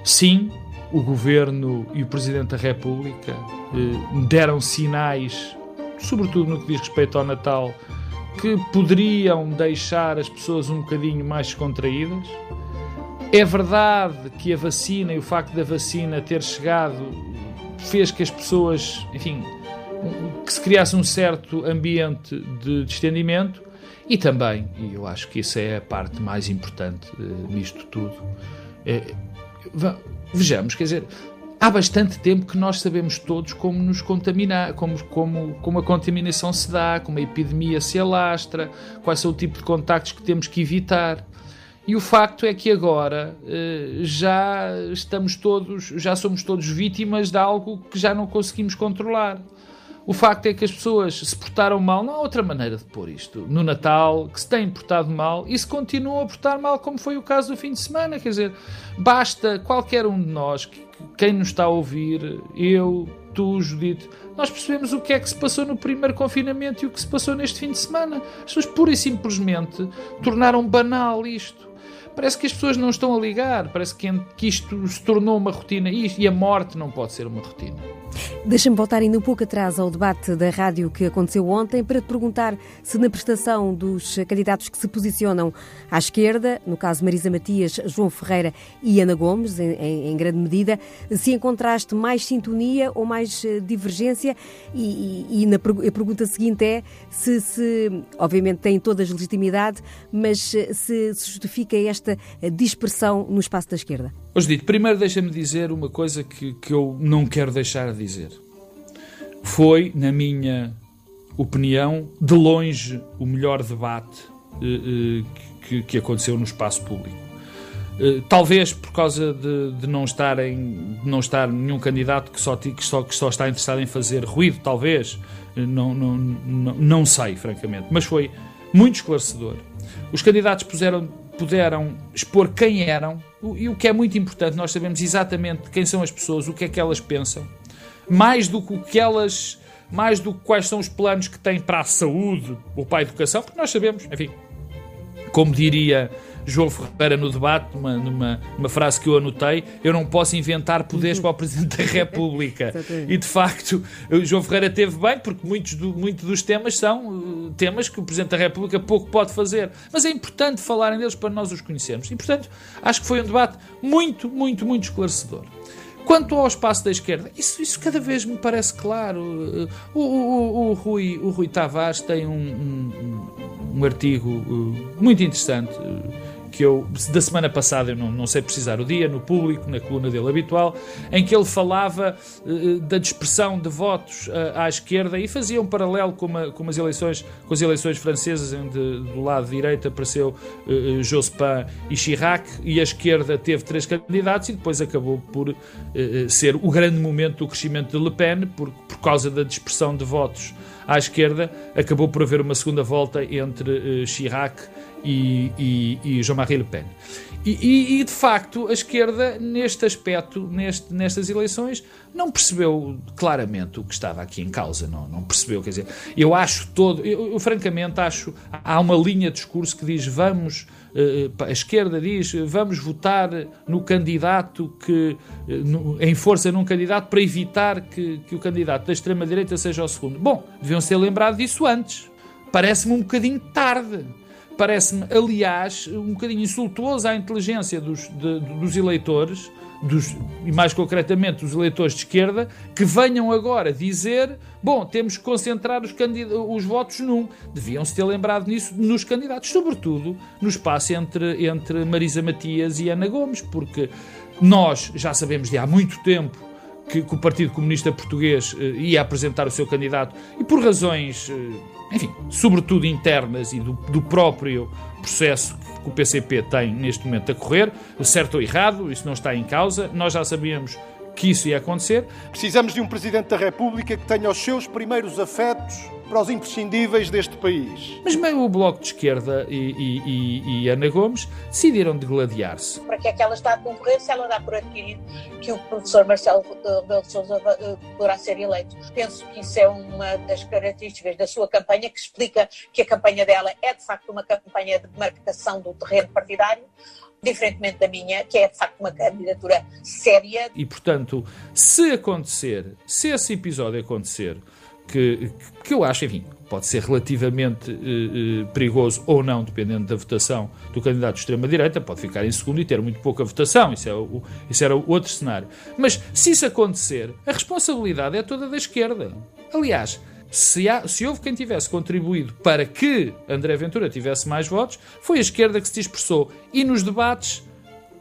Sim, 0.02 0.50
o 0.90 1.02
governo 1.02 1.86
e 1.92 2.02
o 2.02 2.06
presidente 2.06 2.48
da 2.48 2.56
República 2.56 3.32
eh, 3.32 4.26
deram 4.28 4.58
sinais, 4.58 5.54
sobretudo 5.98 6.48
no 6.48 6.60
que 6.62 6.68
diz 6.68 6.80
respeito 6.80 7.18
ao 7.18 7.24
Natal, 7.24 7.74
que 8.40 8.56
poderiam 8.72 9.50
deixar 9.50 10.18
as 10.18 10.30
pessoas 10.30 10.70
um 10.70 10.80
bocadinho 10.80 11.22
mais 11.22 11.52
contraídas. 11.52 12.26
É 13.30 13.44
verdade 13.44 14.30
que 14.38 14.54
a 14.54 14.56
vacina 14.56 15.12
e 15.12 15.18
o 15.18 15.22
facto 15.22 15.54
da 15.54 15.62
vacina 15.62 16.22
ter 16.22 16.42
chegado 16.42 17.06
fez 17.76 18.10
que 18.10 18.22
as 18.22 18.30
pessoas, 18.30 19.06
enfim, 19.12 19.44
que 20.46 20.52
se 20.54 20.60
criasse 20.62 20.96
um 20.96 21.04
certo 21.04 21.66
ambiente 21.66 22.40
de 22.62 22.82
distendimento, 22.86 23.71
e 24.09 24.18
também, 24.18 24.68
e 24.78 24.94
eu 24.94 25.06
acho 25.06 25.28
que 25.28 25.40
isso 25.40 25.59
é 25.59 25.76
a 25.76 25.80
parte 25.80 26.21
mais 26.21 26.49
importante 26.49 27.11
uh, 27.18 27.52
nisto 27.52 27.87
tudo, 27.87 28.16
é, 28.85 29.14
vejamos, 30.35 30.75
quer 30.75 30.85
dizer, 30.85 31.04
há 31.62 31.71
bastante 31.71 32.18
tempo 32.18 32.44
que 32.44 32.59
nós 32.59 32.80
sabemos 32.80 33.18
todos 33.18 33.52
como 33.52 33.80
nos 33.80 34.02
contaminar, 34.02 34.75
como, 34.75 35.02
como, 35.04 35.54
como 35.62 35.78
a 35.78 35.82
contaminação 35.82 36.52
se 36.52 36.71
dá, 36.71 36.99
como 36.99 37.18
a 37.18 37.23
epidemia 37.23 37.80
se 37.80 37.99
alastra, 37.99 38.68
quais 39.04 39.21
são 39.21 39.30
o 39.30 39.35
tipo 39.35 39.59
de 39.59 39.64
contactos 39.64 40.11
que 40.11 40.23
temos 40.23 40.49
que 40.49 40.61
evitar. 40.61 41.25
E 41.87 41.94
o 41.97 42.00
facto 42.00 42.47
é 42.47 42.54
que 42.54 42.71
agora 42.71 43.37
uh, 43.42 44.04
já 44.04 44.71
estamos 44.92 45.37
todos, 45.37 45.92
já 45.97 46.16
somos 46.16 46.42
todos 46.42 46.66
vítimas 46.68 47.30
de 47.30 47.38
algo 47.38 47.78
que 47.90 47.99
já 47.99 48.12
não 48.12 48.26
conseguimos 48.26 48.75
controlar. 48.75 49.40
O 50.04 50.12
facto 50.12 50.47
é 50.47 50.54
que 50.54 50.64
as 50.64 50.73
pessoas 50.73 51.14
se 51.14 51.37
portaram 51.37 51.78
mal, 51.78 52.02
não 52.02 52.14
há 52.14 52.21
outra 52.21 52.42
maneira 52.42 52.76
de 52.76 52.85
pôr 52.85 53.09
isto. 53.09 53.47
No 53.49 53.62
Natal, 53.62 54.28
que 54.28 54.40
se 54.40 54.49
têm 54.49 54.68
portado 54.68 55.09
mal 55.09 55.44
e 55.47 55.56
se 55.56 55.66
continuam 55.66 56.23
a 56.23 56.26
portar 56.26 56.61
mal, 56.61 56.78
como 56.80 56.99
foi 56.99 57.16
o 57.16 57.23
caso 57.23 57.52
do 57.52 57.56
fim 57.56 57.73
de 57.73 57.78
semana. 57.78 58.18
Quer 58.18 58.30
dizer, 58.30 58.52
basta 58.99 59.61
qualquer 59.61 60.04
um 60.04 60.21
de 60.21 60.28
nós, 60.28 60.68
quem 61.16 61.32
nos 61.32 61.49
está 61.49 61.64
a 61.64 61.68
ouvir, 61.68 62.40
eu, 62.56 63.09
tu, 63.32 63.61
Judite, 63.61 64.11
nós 64.37 64.50
percebemos 64.50 64.92
o 64.92 65.00
que 65.00 65.12
é 65.12 65.21
que 65.21 65.28
se 65.28 65.37
passou 65.37 65.64
no 65.64 65.76
primeiro 65.76 66.14
confinamento 66.14 66.85
e 66.85 66.88
o 66.88 66.90
que 66.90 67.00
se 67.00 67.06
passou 67.06 67.37
neste 67.37 67.61
fim 67.61 67.71
de 67.71 67.78
semana. 67.78 68.21
As 68.38 68.54
pessoas 68.54 68.66
pura 68.66 68.90
e 68.90 68.97
simplesmente 68.97 69.88
tornaram 70.23 70.66
banal 70.66 71.26
isto 71.26 71.71
parece 72.14 72.37
que 72.37 72.47
as 72.47 72.52
pessoas 72.52 72.76
não 72.76 72.90
estão 72.90 73.16
a 73.16 73.18
ligar, 73.18 73.73
parece 73.73 73.94
que 73.94 74.47
isto 74.47 74.87
se 74.87 75.02
tornou 75.02 75.35
uma 75.35 75.50
rotina 75.50 75.90
e 75.90 76.28
a 76.28 76.30
morte 76.30 76.76
não 76.76 76.90
pode 76.90 77.12
ser 77.14 77.26
uma 77.26 77.40
rotina. 77.40 78.01
Deixa-me 78.45 78.76
voltar 78.76 79.02
ainda 79.02 79.19
um 79.19 79.21
pouco 79.21 79.45
atrás 79.45 79.78
ao 79.78 79.90
debate 79.90 80.35
da 80.35 80.50
rádio 80.50 80.90
que 80.90 81.04
aconteceu 81.04 81.49
ontem 81.49 81.83
para 81.85 82.00
te 82.00 82.07
perguntar 82.07 82.57
se 82.83 82.99
na 82.99 83.09
prestação 83.09 83.75
dos 83.75 84.16
candidatos 84.28 84.69
que 84.69 84.76
se 84.76 84.88
posicionam 84.88 85.52
à 85.90 85.99
esquerda, 85.99 86.61
no 86.66 86.76
caso 86.76 87.04
Marisa 87.04 87.31
Matias, 87.31 87.81
João 87.87 88.11
Ferreira 88.11 88.52
e 88.83 89.00
Ana 89.00 89.14
Gomes, 89.14 89.59
em, 89.59 89.73
em, 89.73 90.09
em 90.09 90.16
grande 90.16 90.38
medida, 90.38 90.78
se 91.11 91.33
encontraste 91.33 91.95
mais 91.95 92.25
sintonia 92.25 92.90
ou 92.95 93.04
mais 93.04 93.45
eh, 93.45 93.61
divergência 93.61 94.37
e, 94.75 95.26
e, 95.31 95.42
e 95.42 95.47
na, 95.47 95.57
a 95.57 95.92
pergunta 95.92 96.26
seguinte 96.26 96.64
é 96.64 96.83
se, 97.11 97.40
se, 97.40 98.02
obviamente 98.19 98.59
tem 98.59 98.78
todas 98.78 99.11
legitimidade, 99.11 99.83
mas 100.12 100.54
eh, 100.54 100.73
se, 100.73 101.14
se 101.14 101.31
justifica 101.31 101.76
esta 101.76 102.16
eh, 102.40 102.50
dispersão 102.50 103.26
no 103.28 103.40
espaço 103.40 103.69
da 103.69 103.76
esquerda. 103.76 104.12
Hoje 104.34 104.48
dito, 104.48 104.64
primeiro 104.64 104.98
deixa-me 104.98 105.28
dizer 105.28 105.70
uma 105.70 105.90
coisa 105.90 106.24
que, 106.24 106.54
que 106.54 106.72
eu 106.72 106.96
não 106.98 107.26
quero 107.26 107.52
deixar 107.52 107.92
de 107.92 107.98
dizer. 107.98 108.30
Foi, 109.42 109.92
na 109.94 110.10
minha 110.10 110.72
opinião, 111.36 112.08
de 112.18 112.32
longe 112.32 112.98
o 113.18 113.26
melhor 113.26 113.62
debate 113.62 114.22
eh, 114.62 114.64
eh, 114.64 115.24
que, 115.68 115.82
que, 115.82 115.98
aconteceu 115.98 116.38
no 116.38 116.44
espaço 116.44 116.82
público. 116.82 117.14
Eh, 118.00 118.22
talvez 118.26 118.72
por 118.72 118.90
causa 118.92 119.34
de, 119.34 119.72
de, 119.72 119.86
não 119.86 120.04
estarem, 120.04 120.96
de 121.02 121.10
não 121.10 121.20
estar 121.20 121.46
nenhum 121.46 121.78
candidato 121.78 122.30
que 122.30 122.40
só, 122.40 122.56
que, 122.56 122.82
só, 122.82 123.02
que 123.02 123.14
só 123.14 123.28
está 123.28 123.46
interessado 123.46 123.82
em 123.82 123.86
fazer 123.86 124.24
ruído, 124.24 124.60
talvez. 124.62 125.18
Não, 125.54 125.92
não, 125.92 126.16
não, 126.16 126.74
não 126.74 127.04
sei, 127.04 127.36
francamente. 127.36 127.88
Mas 127.90 128.06
foi 128.06 128.30
muito 128.72 128.94
esclarecedor. 128.94 129.56
Os 130.10 130.22
candidatos 130.22 130.64
puseram 130.64 131.06
puderam 131.42 131.96
expor 132.14 132.50
quem 132.50 132.82
eram 132.82 133.20
e 133.56 133.68
o 133.68 133.75
que 133.75 133.88
é 133.88 133.92
muito 133.92 134.16
importante, 134.16 134.56
nós 134.56 134.70
sabemos 134.70 135.00
exatamente 135.00 135.70
quem 135.70 135.84
são 135.84 136.00
as 136.00 136.08
pessoas, 136.08 136.46
o 136.46 136.52
que 136.52 136.66
é 136.66 136.68
que 136.68 136.78
elas 136.78 137.00
pensam, 137.00 137.44
mais 138.08 138.46
do 138.46 138.62
que 138.62 138.72
o 138.72 138.80
que 138.80 139.00
elas, 139.00 139.58
mais 139.90 140.20
do 140.20 140.32
que 140.32 140.38
quais 140.44 140.68
são 140.68 140.78
os 140.78 140.88
planos 140.88 141.26
que 141.26 141.37
têm 141.40 141.58
para 141.58 141.80
a 141.80 141.84
saúde 141.84 142.56
ou 142.76 142.87
para 142.87 142.99
a 142.99 143.02
educação, 143.02 143.42
porque 143.42 143.58
nós 143.58 143.70
sabemos, 143.70 144.04
enfim, 144.04 144.30
como 145.32 145.52
diria 145.52 146.12
João 146.44 146.70
Ferreira 146.70 147.16
no 147.16 147.30
debate, 147.30 147.75
numa, 147.75 147.96
numa, 147.96 148.40
numa, 148.56 148.68
frase 148.68 149.00
que 149.00 149.08
eu 149.08 149.16
anotei, 149.16 149.64
eu 149.82 149.92
não 149.92 150.04
posso 150.04 150.37
inventar 150.37 150.84
poderes 150.84 151.20
para 151.20 151.30
o 151.30 151.34
Presidente 151.34 151.76
da 151.76 151.84
República. 151.90 152.72
e 153.08 153.16
de 153.16 153.26
facto, 153.26 153.82
João 154.22 154.42
Ferreira 154.42 154.70
teve 154.70 154.96
bem, 154.96 155.18
porque 155.18 155.46
muitos, 155.46 155.75
do, 155.75 155.92
muitos 155.92 156.25
dos 156.25 156.42
temas 156.42 156.76
são 156.76 157.08
uh, 157.08 157.50
temas 157.56 157.88
que 157.88 158.00
o 158.00 158.02
Presidente 158.02 158.30
da 158.30 158.37
República 158.37 158.80
pouco 158.80 159.08
pode 159.11 159.32
fazer. 159.32 159.70
Mas 159.92 160.04
é 160.04 160.11
importante 160.11 160.61
falarem 160.61 160.99
deles 160.99 161.14
para 161.14 161.30
nós 161.30 161.52
os 161.52 161.61
conhecermos. 161.61 162.11
E 162.11 162.16
portanto, 162.16 162.49
acho 162.82 163.00
que 163.00 163.06
foi 163.06 163.20
um 163.20 163.25
debate 163.25 163.58
muito, 163.80 164.28
muito, 164.28 164.66
muito 164.66 164.84
esclarecedor. 164.84 165.44
Quanto 166.04 166.34
ao 166.34 166.46
espaço 166.46 166.84
da 166.84 166.90
esquerda, 166.90 167.30
isso, 167.37 167.62
isso 167.62 167.78
cada 167.78 168.00
vez 168.00 168.25
me 168.25 168.37
parece 168.37 168.75
claro. 168.75 169.20
Uh, 169.22 169.68
o, 169.94 170.00
o, 170.00 170.70
o, 170.70 170.72
Rui, 170.75 171.18
o 171.22 171.30
Rui 171.30 171.46
Tavares 171.46 172.00
tem 172.00 172.26
um, 172.26 172.32
um, 172.32 173.78
um 173.78 173.84
artigo 173.84 174.28
uh, 174.28 174.96
muito 175.00 175.22
interessante 175.22 175.72
que 176.52 176.62
eu, 176.62 176.87
da 177.12 177.21
semana 177.21 177.49
passada, 177.49 177.92
eu 177.92 177.97
não, 177.97 178.12
não 178.12 178.26
sei 178.26 178.42
precisar 178.42 178.78
o 178.78 178.85
dia, 178.85 179.09
no 179.09 179.18
público, 179.18 179.68
na 179.68 179.80
coluna 179.80 180.11
dele 180.11 180.28
habitual, 180.28 180.76
em 181.11 181.25
que 181.25 181.35
ele 181.35 181.47
falava 181.47 182.14
uh, 182.44 182.78
da 182.80 182.99
dispersão 182.99 183.59
de 183.59 183.71
votos 183.71 184.28
uh, 184.28 184.52
à 184.54 184.68
esquerda 184.68 185.18
e 185.18 185.26
fazia 185.26 185.61
um 185.61 185.66
paralelo 185.66 186.12
com, 186.12 186.26
uma, 186.26 186.52
com, 186.52 186.68
as, 186.68 186.76
eleições, 186.76 187.25
com 187.47 187.54
as 187.54 187.62
eleições 187.62 187.97
francesas, 187.97 188.52
onde 188.52 188.78
do 188.78 189.23
lado 189.23 189.49
direito 189.49 189.88
apareceu 189.88 190.35
uh, 190.66 191.02
Jospin 191.02 191.64
e 191.88 191.97
Chirac, 191.97 192.47
e 192.62 192.78
a 192.78 192.82
esquerda 192.82 193.38
teve 193.38 193.64
três 193.64 193.87
candidatos 193.87 194.50
e 194.50 194.52
depois 194.52 194.80
acabou 194.80 195.18
por 195.32 195.56
ser 196.28 196.56
o 196.56 196.71
grande 196.71 196.99
momento 196.99 197.38
do 197.38 197.49
crescimento 197.49 197.97
de 197.97 198.02
Le 198.02 198.11
Pen, 198.11 198.47
por, 198.47 198.71
por 198.71 198.99
causa 198.99 199.30
da 199.30 199.42
dispersão 199.42 199.97
de 199.97 200.04
votos 200.04 200.54
à 200.87 200.99
esquerda, 200.99 201.50
acabou 201.75 202.09
por 202.09 202.23
haver 202.23 202.40
uma 202.40 202.54
segunda 202.54 202.82
volta 202.82 203.25
entre 203.25 204.06
Chirac 204.06 204.62
e, 205.04 205.52
e, 205.59 205.99
e 206.04 206.23
Jean-Marie 206.23 206.59
Le 206.59 206.64
Pen. 206.64 206.85
E, 207.44 208.00
e, 208.00 208.04
de 208.04 208.11
facto, 208.12 208.68
a 208.68 208.73
esquerda, 208.73 209.37
neste 209.37 209.85
aspecto, 209.85 210.47
neste, 210.47 210.94
nestas 210.94 211.28
eleições, 211.28 211.82
não 212.14 212.30
percebeu 212.30 212.97
claramente 213.16 213.80
o 213.80 213.85
que 213.85 213.92
estava 213.92 214.23
aqui 214.23 214.40
em 214.40 214.49
causa. 214.49 214.87
Não, 214.87 215.09
não 215.09 215.25
percebeu. 215.25 215.61
Quer 215.61 215.71
dizer, 215.71 215.87
eu 216.16 216.37
acho 216.37 216.68
todo. 216.68 217.04
Eu, 217.04 217.32
eu 217.32 217.40
francamente 217.40 218.00
acho. 218.00 218.32
Há 218.52 218.78
uma 218.78 218.94
linha 218.94 219.28
de 219.28 219.37
discurso 219.37 219.76
que 219.76 219.85
diz 219.85 220.06
vamos. 220.06 220.68
Uh, 220.94 221.44
a 221.44 221.50
esquerda 221.50 221.99
diz 222.00 222.32
vamos 222.47 222.78
votar 222.78 223.30
no 223.66 223.80
candidato 223.80 224.73
que. 224.85 225.16
No, 225.49 226.00
em 226.00 226.14
força 226.14 226.52
num 226.52 226.64
candidato 226.64 227.09
para 227.09 227.21
evitar 227.21 227.80
que, 227.80 228.18
que 228.28 228.37
o 228.37 228.38
candidato 228.38 228.87
da 228.87 228.92
extrema-direita 228.92 229.56
seja 229.56 229.82
o 229.82 229.88
segundo. 229.88 230.16
Bom, 230.16 230.47
deviam 230.61 230.80
ser 230.80 230.97
lembrados 230.97 231.38
disso 231.38 231.66
antes. 231.66 232.09
Parece-me 232.52 232.94
um 232.94 232.99
bocadinho 233.00 233.40
tarde 233.40 234.04
parece-me, 234.56 235.04
aliás, 235.11 235.87
um 235.88 236.12
bocadinho 236.12 236.40
insultuoso 236.40 237.09
à 237.09 237.14
inteligência 237.14 237.80
dos, 237.80 238.09
de, 238.09 238.40
dos 238.40 238.76
eleitores, 238.76 239.50
dos, 239.82 240.16
e 240.47 240.52
mais 240.52 240.73
concretamente 240.73 241.44
dos 241.44 241.54
eleitores 241.54 241.92
de 241.92 242.00
esquerda, 242.00 242.49
que 242.75 242.85
venham 242.85 243.32
agora 243.32 243.73
dizer: 243.73 244.38
bom, 244.62 244.85
temos 244.85 245.16
que 245.16 245.25
concentrar 245.25 245.82
os, 245.82 245.94
os 246.49 246.64
votos 246.64 247.00
num. 247.00 247.28
Deviam-se 247.52 247.94
ter 247.94 248.04
lembrado 248.04 248.47
nisso 248.47 248.75
nos 248.76 249.04
candidatos, 249.04 249.50
sobretudo 249.50 250.16
no 250.40 250.49
espaço 250.49 250.94
entre, 250.94 251.47
entre 251.47 251.85
Marisa 251.85 252.23
Matias 252.23 252.78
e 252.80 252.88
Ana 252.88 253.09
Gomes, 253.09 253.42
porque 253.42 253.90
nós 254.40 254.92
já 254.94 255.12
sabemos 255.12 255.50
de 255.50 255.59
há 255.59 255.66
muito 255.66 256.00
tempo 256.02 256.51
que, 256.92 257.00
que 257.02 257.14
o 257.14 257.18
Partido 257.18 257.52
Comunista 257.52 257.90
Português 257.90 258.54
eh, 258.58 258.64
ia 258.76 259.00
apresentar 259.00 259.46
o 259.46 259.50
seu 259.50 259.66
candidato 259.66 260.14
e 260.38 260.44
por 260.44 260.62
razões. 260.62 261.30
Eh, 261.30 261.94
enfim, 261.94 262.11
sobretudo 262.30 262.87
internas 262.87 263.52
e 263.52 263.61
do, 263.61 263.72
do 263.72 264.00
próprio 264.00 264.70
processo 265.00 265.56
que 265.82 265.88
o 265.88 265.92
PCP 265.92 266.42
tem 266.42 266.72
neste 266.72 267.04
momento 267.04 267.32
a 267.32 267.34
correr, 267.34 267.72
certo 268.02 268.37
ou 268.37 268.42
errado, 268.42 268.90
isso 268.90 269.04
não 269.04 269.12
está 269.12 269.34
em 269.34 269.44
causa, 269.44 269.90
nós 269.92 270.12
já 270.14 270.25
sabíamos 270.25 270.78
que 271.14 271.30
isso 271.30 271.49
ia 271.49 271.58
acontecer. 271.58 272.06
Precisamos 272.30 272.72
de 272.72 272.80
um 272.80 272.87
Presidente 272.87 273.28
da 273.28 273.37
República 273.37 273.96
que 273.96 274.06
tenha 274.06 274.30
os 274.30 274.38
seus 274.38 274.66
primeiros 274.66 275.18
afetos 275.18 275.75
para 276.12 276.21
os 276.21 276.28
imprescindíveis 276.28 277.09
deste 277.09 277.35
país. 277.38 277.99
Mas 278.04 278.14
meio 278.14 278.42
o 278.42 278.49
Bloco 278.49 278.81
de 278.81 278.88
Esquerda 278.88 279.47
e, 279.49 279.57
e, 279.57 279.99
e, 280.00 280.64
e 280.64 280.69
Ana 280.69 280.90
Gomes 280.90 281.25
decidiram 281.47 281.97
degladiar-se. 281.97 282.81
Para 282.81 282.99
que 282.99 283.09
é 283.09 283.14
que 283.14 283.23
ela 283.23 283.33
está 283.33 283.54
a 283.54 283.57
concorrer 283.57 283.99
se 283.99 284.12
ela 284.12 284.26
dá 284.26 284.38
por 284.38 284.54
adquirido 284.54 285.02
que 285.40 285.50
o 285.50 285.59
professor 285.59 286.04
Marcelo 286.04 286.42
Rebelo 286.42 287.00
de 287.00 287.11
Sousa 287.11 287.40
eh, 287.59 287.76
poderá 287.97 288.19
ser 288.19 288.38
eleito? 288.38 288.76
Penso 288.95 289.25
que 289.28 289.40
isso 289.40 289.59
é 289.59 289.66
uma 289.66 290.19
das 290.19 290.45
características 290.45 291.16
da 291.16 291.26
sua 291.26 291.49
campanha 291.49 291.88
que 291.88 291.99
explica 291.99 292.47
que 292.71 292.83
a 292.83 292.85
campanha 292.85 293.25
dela 293.25 293.50
é 293.62 293.73
de 293.73 293.83
facto 293.83 294.11
uma 294.11 294.23
campanha 294.23 294.81
de 294.81 294.88
marcação 294.99 295.62
do 295.62 295.73
terreno 295.73 296.09
partidário 296.09 296.64
diferentemente 297.23 297.78
da 297.78 297.87
minha, 297.87 298.25
que 298.25 298.37
é 298.37 298.49
de 298.49 298.59
facto 298.59 298.81
uma 298.81 298.90
candidatura 298.90 299.64
séria. 299.83 300.50
E 300.57 300.66
portanto, 300.66 301.25
se 301.54 301.92
acontecer, 301.92 302.76
se 302.85 303.09
esse 303.09 303.35
episódio 303.35 303.81
acontecer, 303.81 304.42
que, 304.92 305.32
que 305.64 305.72
eu 305.72 305.82
acho, 305.82 306.04
enfim, 306.04 306.25
pode 306.49 306.66
ser 306.66 306.82
relativamente 306.82 307.70
eh, 307.70 308.42
eh, 308.42 308.44
perigoso 308.52 309.02
ou 309.06 309.22
não, 309.22 309.42
dependendo 309.42 309.87
da 309.87 309.96
votação 309.96 310.50
do 310.75 310.82
candidato 310.82 311.14
de 311.14 311.20
extrema-direita, 311.20 311.80
pode 311.80 312.02
ficar 312.02 312.26
em 312.26 312.30
segundo 312.30 312.61
e 312.61 312.64
ter 312.64 312.80
muito 312.82 313.00
pouca 313.00 313.25
votação, 313.25 313.72
isso, 313.72 313.88
é 313.88 313.94
o, 313.94 314.22
isso 314.50 314.62
era 314.62 314.76
o 314.76 314.84
outro 314.87 315.11
cenário. 315.11 315.49
Mas 315.78 315.99
se 316.12 316.32
isso 316.32 316.44
acontecer, 316.44 317.14
a 317.26 317.32
responsabilidade 317.32 318.18
é 318.18 318.22
toda 318.22 318.50
da 318.50 318.56
esquerda. 318.56 319.16
Aliás, 319.54 319.99
se, 320.30 320.68
há, 320.68 320.87
se, 320.87 321.06
houve 321.06 321.22
quem 321.22 321.34
tivesse 321.34 321.70
contribuído 321.70 322.34
para 322.34 322.66
que 322.66 323.14
André 323.26 323.56
Ventura 323.56 323.88
tivesse 323.88 324.28
mais 324.28 324.46
votos, 324.46 324.78
foi 325.00 325.18
a 325.18 325.22
esquerda 325.22 325.58
que 325.58 325.66
se 325.66 325.75
dispersou. 325.75 326.30
E 326.52 326.64
nos 326.64 326.82
debates 326.82 327.42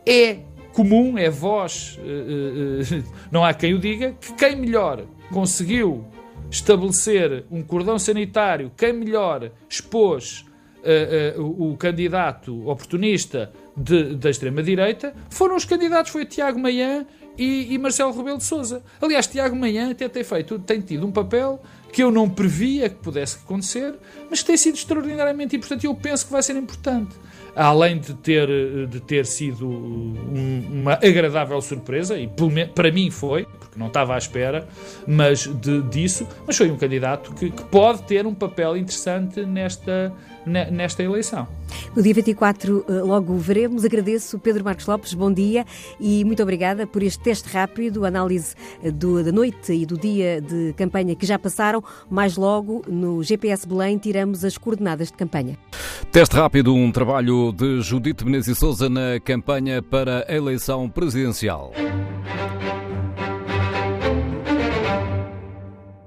é 0.05 0.39
comum, 0.74 1.17
é 1.17 1.29
voz, 1.29 1.98
uh, 2.00 3.00
uh, 3.00 3.03
não 3.31 3.45
há 3.45 3.53
quem 3.53 3.74
o 3.74 3.79
diga, 3.79 4.13
que 4.19 4.33
quem 4.33 4.57
melhor 4.57 5.05
conseguiu 5.31 6.05
estabelecer 6.51 7.46
um 7.50 7.63
cordão 7.63 7.98
sanitário, 7.98 8.72
quem 8.77 8.91
melhor 8.91 9.50
expôs 9.70 10.46
uh, 10.84 11.41
uh, 11.41 11.72
o, 11.72 11.77
candidato 11.77 12.70
oportunista 12.70 13.51
de, 13.75 14.15
da 14.15 14.29
extrema-direita, 14.29 15.15
foram 15.29 15.55
os 15.55 15.63
candidatos, 15.63 16.12
foi 16.12 16.25
Tiago 16.25 16.60
Maia 16.60 17.08
e, 17.38 17.74
e 17.74 17.77
Marcelo 17.77 18.12
Rebelo 18.12 18.38
de 18.38 18.43
Sousa. 18.43 18.84
Aliás, 19.01 19.27
Tiago 19.27 19.55
Manhã 19.55 19.91
até 19.91 20.10
tem 20.10 20.24
feito, 20.25 20.60
tem 20.60 20.81
tido 20.81 21.08
um 21.08 21.12
papel 21.12 21.62
que 21.91 22.03
eu 22.03 22.12
não 22.12 22.29
previa 22.29 22.89
que 22.89 22.96
pudesse 22.96 23.38
acontecer, 23.43 23.96
mas 24.29 24.41
que 24.41 24.48
tem 24.48 24.58
sido 24.58 24.75
extraordinariamente 24.75 25.55
importante 25.55 25.84
e 25.84 25.88
eu 25.88 25.96
penso 25.96 26.25
que 26.25 26.31
vai 26.31 26.43
ser 26.43 26.55
importante. 26.55 27.15
Além 27.55 28.00
de 28.00 28.13
ter, 28.13 28.48
de 28.88 29.00
ter 29.01 29.25
sido 29.25 29.67
um, 29.67 30.67
uma 30.72 30.93
agradável 30.93 31.62
surpresa, 31.62 32.17
e 32.17 32.29
para 32.74 32.91
mim 32.91 33.12
foi, 33.12 33.46
porque 33.71 33.79
não 33.79 33.87
estava 33.87 34.15
à 34.15 34.17
espera 34.17 34.67
mas 35.07 35.47
de, 35.47 35.81
disso, 35.83 36.27
mas 36.45 36.57
foi 36.57 36.69
um 36.69 36.77
candidato 36.77 37.33
que, 37.33 37.49
que 37.49 37.63
pode 37.63 38.03
ter 38.03 38.27
um 38.27 38.33
papel 38.33 38.75
interessante 38.75 39.45
nesta, 39.45 40.13
nesta 40.45 41.01
eleição. 41.01 41.47
No 41.95 42.03
dia 42.03 42.13
24 42.13 42.85
eh, 42.87 42.91
logo 43.01 43.37
veremos. 43.37 43.85
Agradeço 43.85 44.37
Pedro 44.37 44.63
Marcos 44.63 44.85
Lopes, 44.85 45.13
bom 45.13 45.31
dia 45.31 45.65
e 45.99 46.25
muito 46.25 46.43
obrigada 46.43 46.85
por 46.85 47.01
este 47.01 47.23
teste 47.23 47.47
rápido, 47.49 48.05
análise 48.05 48.55
eh, 48.83 48.91
do, 48.91 49.23
da 49.23 49.31
noite 49.31 49.71
e 49.73 49.85
do 49.85 49.97
dia 49.97 50.41
de 50.41 50.73
campanha 50.73 51.15
que 51.15 51.25
já 51.25 51.39
passaram. 51.39 51.81
Mais 52.09 52.35
logo, 52.35 52.83
no 52.87 53.23
GPS 53.23 53.65
Belém, 53.65 53.97
tiramos 53.97 54.43
as 54.43 54.57
coordenadas 54.57 55.07
de 55.07 55.13
campanha. 55.13 55.57
Teste 56.11 56.35
rápido, 56.35 56.75
um 56.75 56.91
trabalho 56.91 57.53
de 57.53 57.79
Judite 57.81 58.25
Menezes 58.25 58.57
Souza 58.57 58.89
na 58.89 59.19
campanha 59.23 59.81
para 59.81 60.25
a 60.27 60.35
eleição 60.35 60.89
presidencial. 60.89 61.71